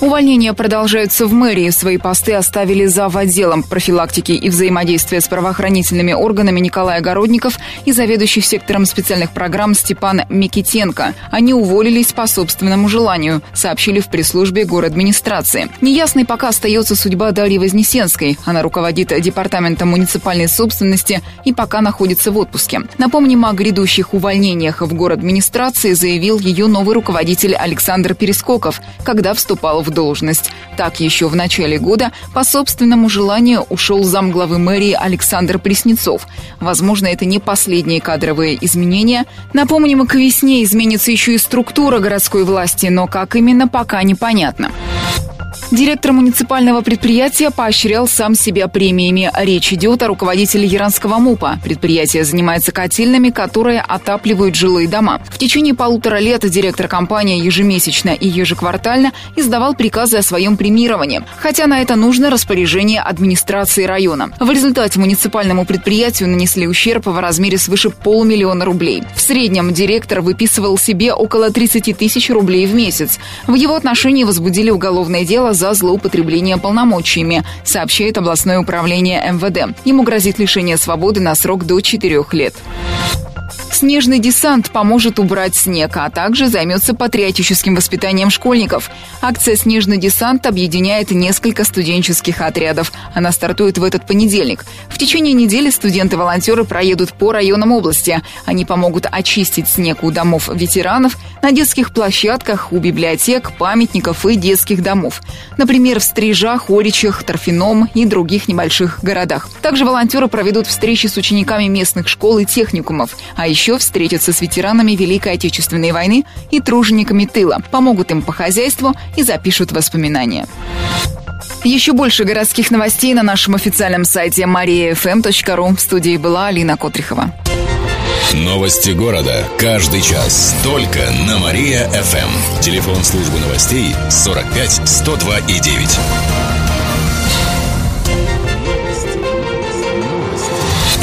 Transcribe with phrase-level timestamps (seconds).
[0.00, 1.70] Увольнения продолжаются в мэрии.
[1.70, 3.16] Свои посты оставили зав.
[3.16, 10.22] отделом профилактики и взаимодействия с правоохранительными органами Николай Огородников и заведующий сектором специальных программ Степан
[10.28, 11.14] Микитенко.
[11.32, 15.68] Они уволились по собственному желанию, сообщили в пресс-службе администрации.
[15.80, 18.38] Неясной пока остается судьба Дарьи Вознесенской.
[18.44, 22.82] Она руководит департаментом муниципальной собственности и пока находится в отпуске.
[22.98, 29.87] Напомним о грядущих увольнениях в администрации заявил ее новый руководитель Александр Перескоков, когда вступал в
[29.88, 30.50] в должность.
[30.76, 36.26] Так, еще в начале года по собственному желанию ушел замглавы мэрии Александр Преснецов.
[36.60, 39.24] Возможно, это не последние кадровые изменения.
[39.52, 44.70] Напомним, к весне изменится еще и структура городской власти, но как именно, пока непонятно.
[45.70, 49.30] Директор муниципального предприятия поощрял сам себя премиями.
[49.38, 51.60] Речь идет о руководителе Яранского МУПа.
[51.62, 55.20] Предприятие занимается котельными, которые отапливают жилые дома.
[55.28, 61.20] В течение полутора лет директор компании ежемесячно и ежеквартально издавал приказы о своем премировании.
[61.36, 64.30] Хотя на это нужно распоряжение администрации района.
[64.40, 69.02] В результате муниципальному предприятию нанесли ущерб в размере свыше полумиллиона рублей.
[69.14, 73.18] В среднем директор выписывал себе около 30 тысяч рублей в месяц.
[73.46, 79.76] В его отношении возбудили уголовное дело за злоупотребление полномочиями, сообщает областное управление МВД.
[79.84, 82.54] Ему грозит лишение свободы на срок до 4 лет.
[83.70, 88.90] Снежный десант поможет убрать снег, а также займется патриотическим воспитанием школьников.
[89.20, 92.92] Акция «Снежный десант» объединяет несколько студенческих отрядов.
[93.14, 94.64] Она стартует в этот понедельник.
[94.88, 98.20] В течение недели студенты-волонтеры проедут по районам области.
[98.46, 104.82] Они помогут очистить снег у домов ветеранов, на детских площадках, у библиотек, памятников и детских
[104.82, 105.20] домов.
[105.56, 109.48] Например, в Стрижах, Оричах, Торфяном и других небольших городах.
[109.62, 113.16] Также волонтеры проведут встречи с учениками местных школ и техникумов.
[113.36, 118.32] А еще еще встретятся с ветеранами Великой Отечественной войны и тружениками тыла, помогут им по
[118.32, 120.46] хозяйству и запишут воспоминания.
[121.64, 125.76] Еще больше городских новостей на нашем официальном сайте mariafm.ru.
[125.76, 127.34] В студии была Алина Котрихова.
[128.32, 129.44] Новости города.
[129.58, 130.54] Каждый час.
[130.62, 132.60] Только на Мария-ФМ.
[132.60, 136.57] Телефон службы новостей 45 102 и 9.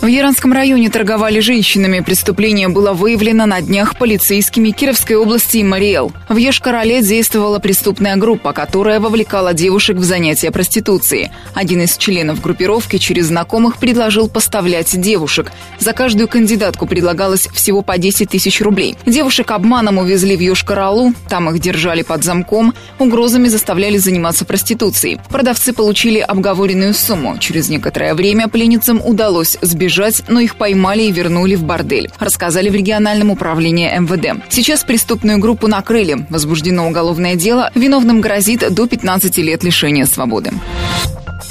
[0.00, 1.98] В Яранском районе торговали женщинами.
[1.98, 6.12] Преступление было выявлено на днях полицейскими Кировской области и Мариэл.
[6.28, 11.32] В Ешкарале действовала преступная группа, которая вовлекала девушек в занятия проституции.
[11.52, 15.50] Один из членов группировки через знакомых предложил поставлять девушек.
[15.80, 18.96] За каждую кандидатку предлагалось всего по 10 тысяч рублей.
[19.04, 25.18] Девушек обманом увезли в Йошкар-Алу, там их держали под замком, угрозами заставляли заниматься проституцией.
[25.28, 27.36] Продавцы получили обговоренную сумму.
[27.38, 32.68] Через некоторое время пленницам удалось сбежать бежать, но их поймали и вернули в бордель, рассказали
[32.68, 34.44] в региональном управлении МВД.
[34.50, 36.26] Сейчас преступную группу накрыли.
[36.28, 37.70] Возбуждено уголовное дело.
[37.74, 40.52] Виновным грозит до 15 лет лишения свободы.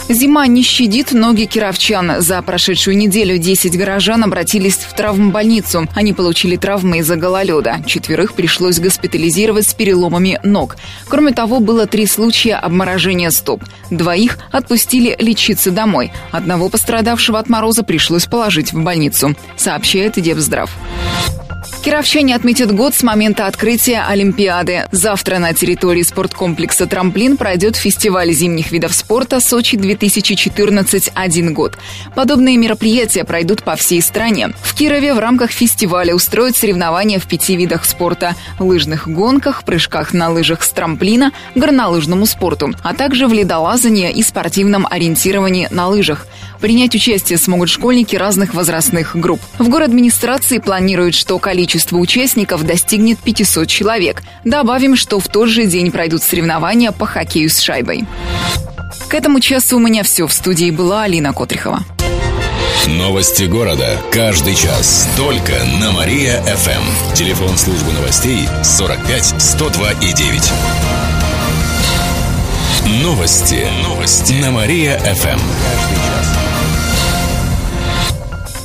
[0.10, 2.22] Зима не щадит ноги кировчан.
[2.22, 5.88] За прошедшую неделю 10 горожан обратились в травмбольницу.
[5.96, 7.78] Они получили травмы из-за гололеда.
[7.86, 10.78] Четверых пришлось госпитализировать с переломами ног.
[11.10, 13.64] Кроме того, было три случая обморожения стоп.
[13.92, 16.14] Двоих отпустили лечиться домой.
[16.32, 20.72] Одного пострадавшего от мороза пришлось положить в больницу, сообщает Девздрав.
[21.84, 24.84] Кировчане отметят год с момента открытия Олимпиады.
[24.92, 31.12] Завтра на территории спорткомплекса «Трамплин» пройдет фестиваль зимних видов спорта «Сочи-2014.
[31.16, 31.78] Один год».
[32.14, 34.50] Подобные мероприятия пройдут по всей стране.
[34.62, 40.30] В Кирове в рамках фестиваля устроят соревнования в пяти видах спорта– лыжных гонках, прыжках на
[40.30, 46.28] лыжах с трамплина, горнолыжному спорту, а также в ледолазании и спортивном ориентировании на лыжах.
[46.60, 49.40] Принять участие смогут школьники разных возрастных групп.
[49.60, 51.57] В город администрации планируют, что количество
[52.00, 54.24] участников достигнет 500 человек.
[54.44, 58.06] Добавим, что в тот же день пройдут соревнования по хоккею с шайбой.
[59.08, 60.28] К этому часу у меня все.
[60.28, 61.84] В студии была Алина Котрихова.
[62.88, 63.98] Новости города.
[64.12, 65.10] Каждый час.
[65.18, 67.14] Только на Мария-ФМ.
[67.14, 70.52] Телефон службы новостей 45 102 и 9.
[73.04, 73.68] Новости.
[73.84, 74.34] Новости.
[74.34, 76.07] На Мария-ФМ.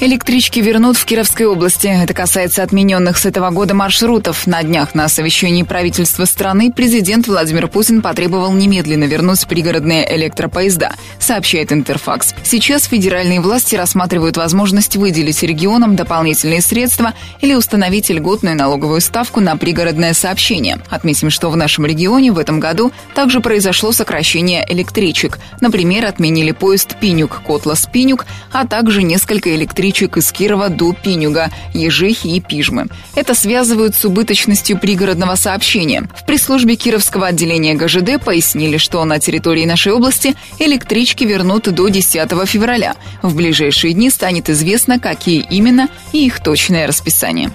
[0.00, 1.86] Электрички вернут в Кировской области.
[1.86, 4.46] Это касается отмененных с этого года маршрутов.
[4.46, 11.72] На днях на совещании правительства страны президент Владимир Путин потребовал немедленно вернуть пригородные электропоезда, сообщает
[11.72, 12.34] Интерфакс.
[12.42, 19.56] Сейчас федеральные власти рассматривают возможность выделить регионам дополнительные средства или установить льготную налоговую ставку на
[19.56, 20.80] пригородное сообщение.
[20.90, 25.38] Отметим, что в нашем регионе в этом году также произошло сокращение электричек.
[25.60, 32.40] Например, отменили поезд Пинюк-Котлас-Пинюк, а также несколько электричек электричек из Кирова до Пинюга, Ежихи и
[32.40, 32.86] Пижмы.
[33.14, 36.08] Это связывают с убыточностью пригородного сообщения.
[36.16, 42.28] В пресс-службе Кировского отделения ГЖД пояснили, что на территории нашей области электрички вернут до 10
[42.46, 42.96] февраля.
[43.22, 47.50] В ближайшие дни станет известно, какие именно и их точное расписание.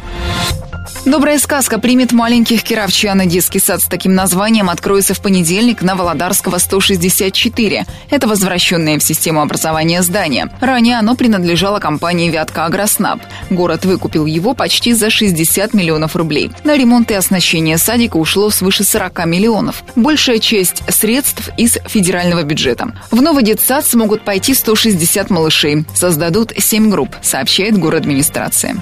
[1.05, 3.27] Добрая сказка примет маленьких кировчан.
[3.27, 7.85] Детский сад с таким названием откроется в понедельник на Володарского 164.
[8.09, 10.49] Это возвращенное в систему образования здание.
[10.59, 13.21] Ранее оно принадлежало компании «Вятка Агроснаб».
[13.49, 16.51] Город выкупил его почти за 60 миллионов рублей.
[16.63, 19.83] На ремонт и оснащение садика ушло свыше 40 миллионов.
[19.95, 22.93] Большая часть средств из федерального бюджета.
[23.09, 25.85] В новый детсад смогут пойти 160 малышей.
[25.95, 28.75] Создадут 7 групп, сообщает город администрация.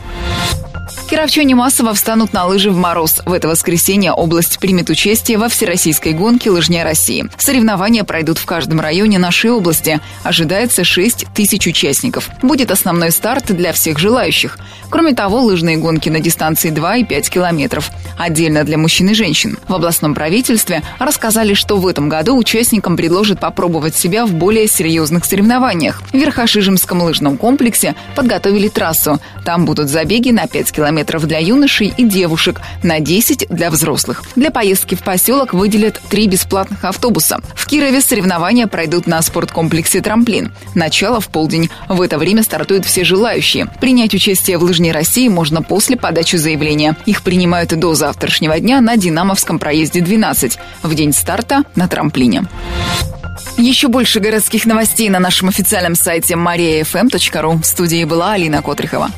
[1.10, 3.22] Кировчане массово встанут на лыжи в мороз.
[3.26, 7.30] В это воскресенье область примет участие во Всероссийской гонке «Лыжня России».
[7.38, 10.02] Соревнования пройдут в каждом районе нашей области.
[10.24, 12.30] Ожидается 6 тысяч участников.
[12.42, 14.58] Будет основной старт для всех желающих.
[14.90, 17.90] Кроме того, лыжные гонки на дистанции 2 и 5 километров.
[18.18, 19.58] Отдельно для мужчин и женщин.
[19.70, 25.24] В областном правительстве рассказали, что в этом году участникам предложат попробовать себя в более серьезных
[25.24, 26.02] соревнованиях.
[26.12, 29.22] В Верхошижемском лыжном комплексе подготовили трассу.
[29.46, 34.24] Там будут забеги на 5 километров километров для юношей и девушек, на 10 для взрослых.
[34.36, 37.40] Для поездки в поселок выделят три бесплатных автобуса.
[37.56, 40.52] В Кирове соревнования пройдут на спорткомплексе «Трамплин».
[40.74, 41.70] Начало в полдень.
[41.88, 43.68] В это время стартуют все желающие.
[43.80, 46.96] Принять участие в лыжне России можно после подачи заявления.
[47.06, 50.58] Их принимают до завтрашнего дня на Динамовском проезде 12.
[50.82, 52.46] В день старта на трамплине.
[53.58, 57.62] Еще больше городских новостей на нашем официальном сайте mariafm.ru.
[57.62, 59.12] В студии была Алина Котрихова.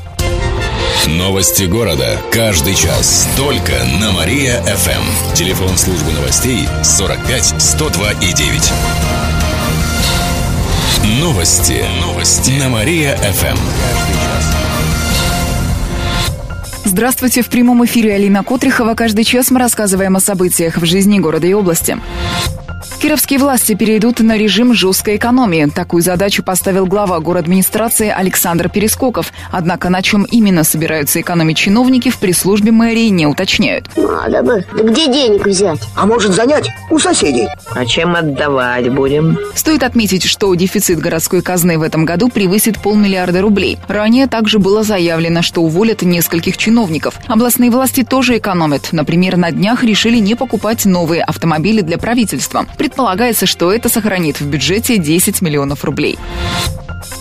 [1.07, 2.19] Новости города.
[2.31, 3.27] Каждый час.
[3.37, 5.33] Только на Мария-ФМ.
[5.33, 8.73] Телефон службы новостей 45 102 и 9.
[11.21, 11.85] Новости.
[12.01, 12.51] Новости.
[12.51, 13.57] На Мария-ФМ.
[16.83, 17.43] Здравствуйте.
[17.43, 18.93] В прямом эфире Алина Котрихова.
[18.93, 21.97] Каждый час мы рассказываем о событиях в жизни города и области.
[22.99, 25.69] Кировские власти перейдут на режим жесткой экономии.
[25.73, 29.31] Такую задачу поставил глава город администрации Александр Перескоков.
[29.51, 33.89] Однако на чем именно собираются экономить чиновники в пресс-службе мэрии не уточняют.
[33.95, 34.65] Надо бы.
[34.77, 35.79] Да где денег взять?
[35.95, 37.47] А может занять у соседей?
[37.71, 39.39] А чем отдавать будем?
[39.55, 43.79] Стоит отметить, что дефицит городской казны в этом году превысит полмиллиарда рублей.
[43.87, 47.15] Ранее также было заявлено, что уволят нескольких чиновников.
[47.27, 48.89] Областные власти тоже экономят.
[48.91, 52.65] Например, на днях решили не покупать новые автомобили для правительства.
[52.89, 56.17] Предполагается, что это сохранит в бюджете 10 миллионов рублей.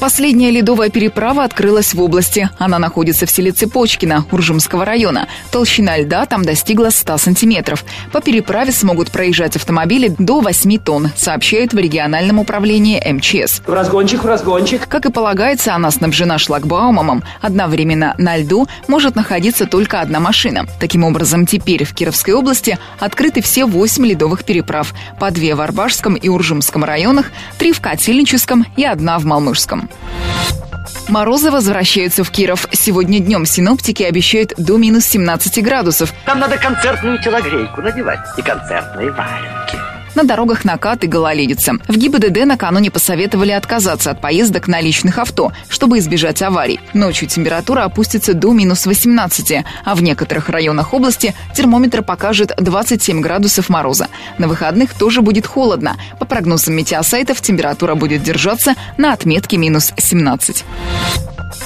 [0.00, 2.48] Последняя ледовая переправа открылась в области.
[2.58, 5.26] Она находится в селе Цепочкино, Уржумского района.
[5.50, 7.84] Толщина льда там достигла 100 сантиметров.
[8.12, 13.60] По переправе смогут проезжать автомобили до 8 тонн, сообщает в региональном управлении МЧС.
[13.66, 14.86] В разгончик, в разгончик.
[14.86, 17.24] Как и полагается, она снабжена шлагбаумом.
[17.40, 20.66] Одновременно на льду может находиться только одна машина.
[20.78, 24.94] Таким образом, теперь в Кировской области открыты все 8 ледовых переправ.
[25.18, 29.90] По две в Арбашском и Уржумском районах, три в Котельническом и одна в Малмышском.
[31.08, 32.68] Морозы возвращаются в Киров.
[32.70, 36.14] Сегодня днем синоптики обещают до минус 17 градусов.
[36.24, 39.97] Там надо концертную телогрейку надевать и концертные валенки.
[40.14, 41.74] На дорогах накат и гололедица.
[41.86, 46.80] В ГИБДД накануне посоветовали отказаться от поездок на личных авто, чтобы избежать аварий.
[46.94, 53.68] Ночью температура опустится до минус 18, а в некоторых районах области термометр покажет 27 градусов
[53.68, 54.08] мороза.
[54.38, 55.96] На выходных тоже будет холодно.
[56.18, 60.64] По прогнозам метеосайтов температура будет держаться на отметке минус 17.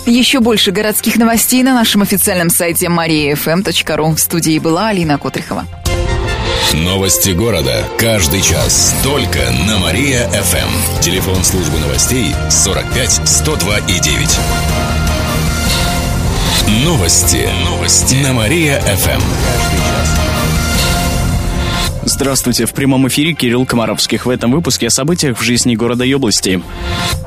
[0.06, 4.14] Еще больше городских новостей на нашем официальном сайте mariafm.ru.
[4.14, 5.66] В студии была Алина Котрихова.
[6.72, 7.88] Новости города.
[7.98, 8.94] Каждый час.
[9.02, 11.00] Только на Мария-ФМ.
[11.00, 14.38] Телефон службы новостей 45 102 и 9.
[16.84, 17.48] Новости.
[17.64, 18.14] Новости.
[18.16, 19.20] На Мария-ФМ.
[22.04, 24.26] Здравствуйте, в прямом эфире Кирилл Комаровских.
[24.26, 26.60] В этом выпуске о событиях в жизни города и области.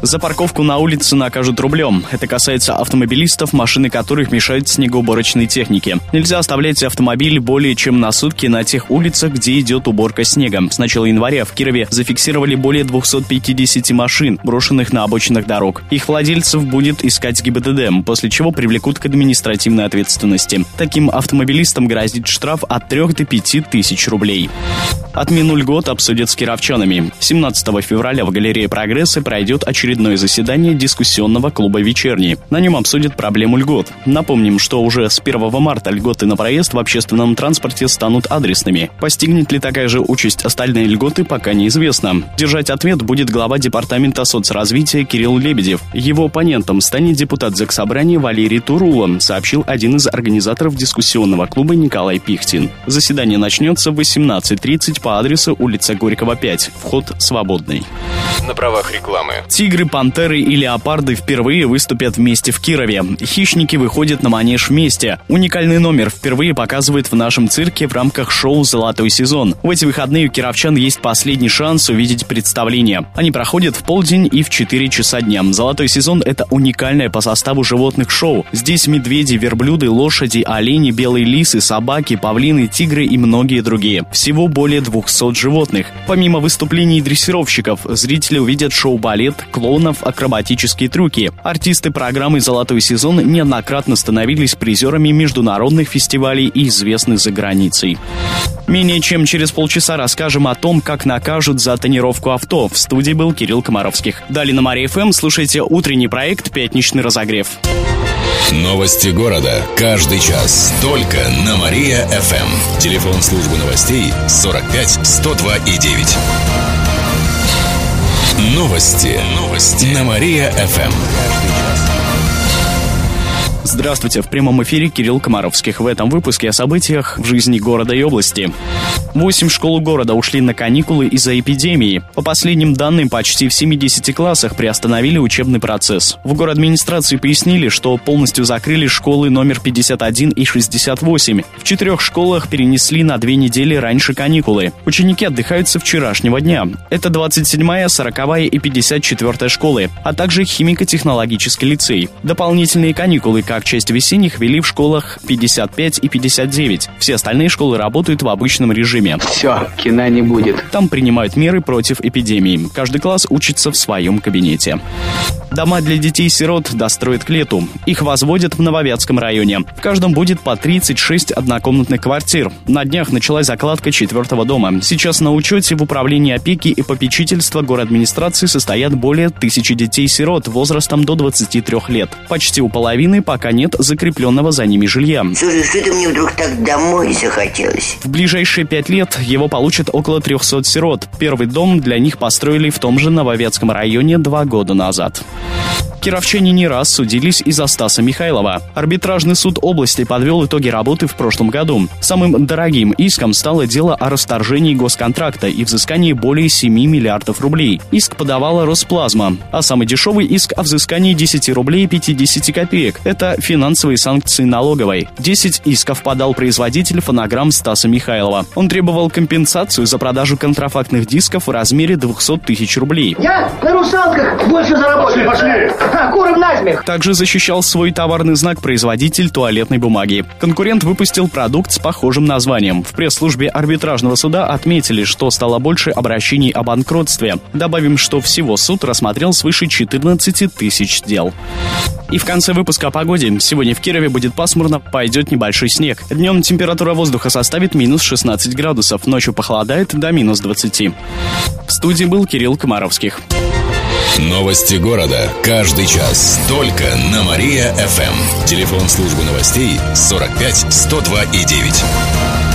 [0.02, 2.04] За парковку на улице накажут рублем.
[2.12, 5.98] Это касается автомобилистов, машины которых мешают снегоуборочной технике.
[6.12, 10.60] Нельзя оставлять автомобиль более чем на сутки на тех улицах, где идет уборка снега.
[10.70, 15.84] С начала января в Кирове зафиксировали более 250 машин, брошенных на обочинах дорог.
[15.90, 20.66] Их владельцев будет искать ГИБДД, после чего привлекут к административной ответственности.
[20.78, 24.50] Таким автомобилистам грозит штраф от 3 до 5 тысяч рублей.
[25.16, 27.10] Отмену льгот обсудят с кировчанами.
[27.20, 32.38] 17 февраля в галерее «Прогрессы» пройдет очередное заседание дискуссионного клуба «Вечерний».
[32.50, 33.88] На нем обсудят проблему льгот.
[34.06, 38.92] Напомним, что уже с 1 марта льготы на проезд в общественном транспорте станут адресными.
[39.00, 42.24] Постигнет ли такая же участь остальные льготы, пока неизвестно.
[42.38, 45.82] Держать ответ будет глава департамента соцразвития Кирилл Лебедев.
[45.94, 52.70] Его оппонентом станет депутат Заксобрания Валерий Турула, сообщил один из организаторов дискуссионного клуба Николай Пихтин.
[52.86, 53.96] Заседание начнется в
[54.56, 56.72] 18.30 по адресу улица Горького, 5.
[56.80, 57.84] Вход свободный.
[58.48, 59.34] На правах рекламы.
[59.50, 63.04] Тигры, пантеры и леопарды впервые выступят вместе в Кирове.
[63.20, 65.20] Хищники выходят на манеж вместе.
[65.28, 69.56] Уникальный номер впервые показывают в нашем цирке в рамках шоу «Золотой сезон».
[69.64, 73.06] В эти выходные у кировчан есть последний шанс увидеть представление.
[73.16, 75.44] Они проходят в полдень и в 4 часа дня.
[75.52, 78.46] «Золотой сезон»— это уникальное по составу животных шоу.
[78.52, 84.06] Здесь медведи, верблюды, лошади, олени, белые лисы, собаки, павлины, тигры и многие другие.
[84.12, 85.88] Всего более 200 животных.
[86.08, 91.32] Помимо выступлений дрессировщиков, зрители увидят шоу-балет, клоунов, акробатические трюки.
[91.44, 97.98] Артисты программы «Золотой сезон» неоднократно становились призерами международных фестивалей и известны за границей.
[98.68, 102.68] Менее чем через полчаса расскажем о том, как накажут за тонировку авто.
[102.68, 104.24] В студии был Кирилл Комаровских.
[104.30, 107.48] Далее на Мария ФМ слушайте утренний проект «Пятничный разогрев».
[108.52, 109.64] Новости города.
[109.76, 110.74] Каждый час.
[110.82, 112.80] Только на Мария-ФМ.
[112.80, 116.18] Телефон службы новостей 45 102 и 9.
[118.56, 119.20] Новости.
[119.36, 119.86] Новости.
[119.86, 121.95] На Мария-ФМ.
[123.68, 125.80] Здравствуйте, в прямом эфире Кирилл Комаровских.
[125.80, 128.52] В этом выпуске о событиях в жизни города и области.
[129.16, 132.04] Восемь школ города ушли на каникулы из-за эпидемии.
[132.14, 136.20] По последним данным, почти в 70 классах приостановили учебный процесс.
[136.24, 141.42] В город администрации пояснили, что полностью закрыли школы номер 51 и 68.
[141.58, 144.74] В четырех школах перенесли на две недели раньше каникулы.
[144.86, 146.68] Ученики отдыхают со вчерашнего дня.
[146.92, 152.10] Это 27-я, 40-я и 54-я школы, а также химико-технологический лицей.
[152.22, 156.90] Дополнительные каникулы, как часть весенних, вели в школах 55 и 59.
[157.00, 159.18] Все остальные школы работают в обычном режиме.
[159.20, 160.64] Все, кино не будет.
[160.72, 162.68] Там принимают меры против эпидемии.
[162.74, 164.80] Каждый класс учится в своем кабинете.
[165.52, 167.68] Дома для детей-сирот достроят к лету.
[167.86, 169.60] Их возводят в Нововятском районе.
[169.60, 172.52] В каждом будет по 36 однокомнатных квартир.
[172.68, 174.82] На днях началась закладка четвертого дома.
[174.82, 181.16] Сейчас на учете в управлении опеки и попечительства администрации состоят более тысячи детей-сирот возрастом до
[181.16, 182.10] 23 лет.
[182.28, 185.24] Почти у половины пока нет закрепленного за ними жилья.
[185.36, 187.98] Слушай, что-то мне вдруг так домой захотелось.
[188.04, 191.08] В ближайшие пять лет его получат около 300 сирот.
[191.20, 195.24] Первый дом для них построили в том же Нововятском районе два года назад.
[196.06, 198.62] Кировчане не раз судились из-за Стаса Михайлова.
[198.76, 201.88] Арбитражный суд области подвел итоги работы в прошлом году.
[202.00, 207.82] Самым дорогим иском стало дело о расторжении госконтракта и взыскании более 7 миллиардов рублей.
[207.90, 213.02] Иск подавала Росплазма, а самый дешевый иск о взыскании 10 рублей 50 копеек.
[213.04, 215.10] Это финансовые санкции налоговой.
[215.20, 218.46] 10 исков подал производитель фонограмм Стаса Михайлова.
[218.56, 223.16] Он требовал компенсацию за продажу контрафактных дисков в размере 200 тысяч рублей.
[223.20, 225.26] Я на русалках больше заработаю.
[225.26, 225.88] Пошли, пошли.
[225.94, 226.84] А, куром насмех.
[226.84, 230.26] Также защищал свой товарный знак производитель туалетной бумаги.
[230.40, 232.84] Конкурент выпустил продукт с похожим названием.
[232.84, 237.38] В пресс-службе арбитражного суда отметили, что стало больше обращений о банкротстве.
[237.54, 241.34] Добавим, что всего суд рассмотрел свыше 14 тысяч дел.
[242.12, 243.25] И в конце выпуска о погоде.
[243.40, 246.04] Сегодня в Кирове будет пасмурно, пойдет небольшой снег.
[246.10, 250.92] Днем температура воздуха составит минус 16 градусов, ночью похолодает до минус 20.
[251.68, 253.22] В студии был Кирилл Комаровских.
[254.20, 255.30] Новости города.
[255.44, 256.40] Каждый час.
[256.48, 258.46] Только на Мария-ФМ.
[258.46, 262.55] Телефон службы новостей 45 102 и 9.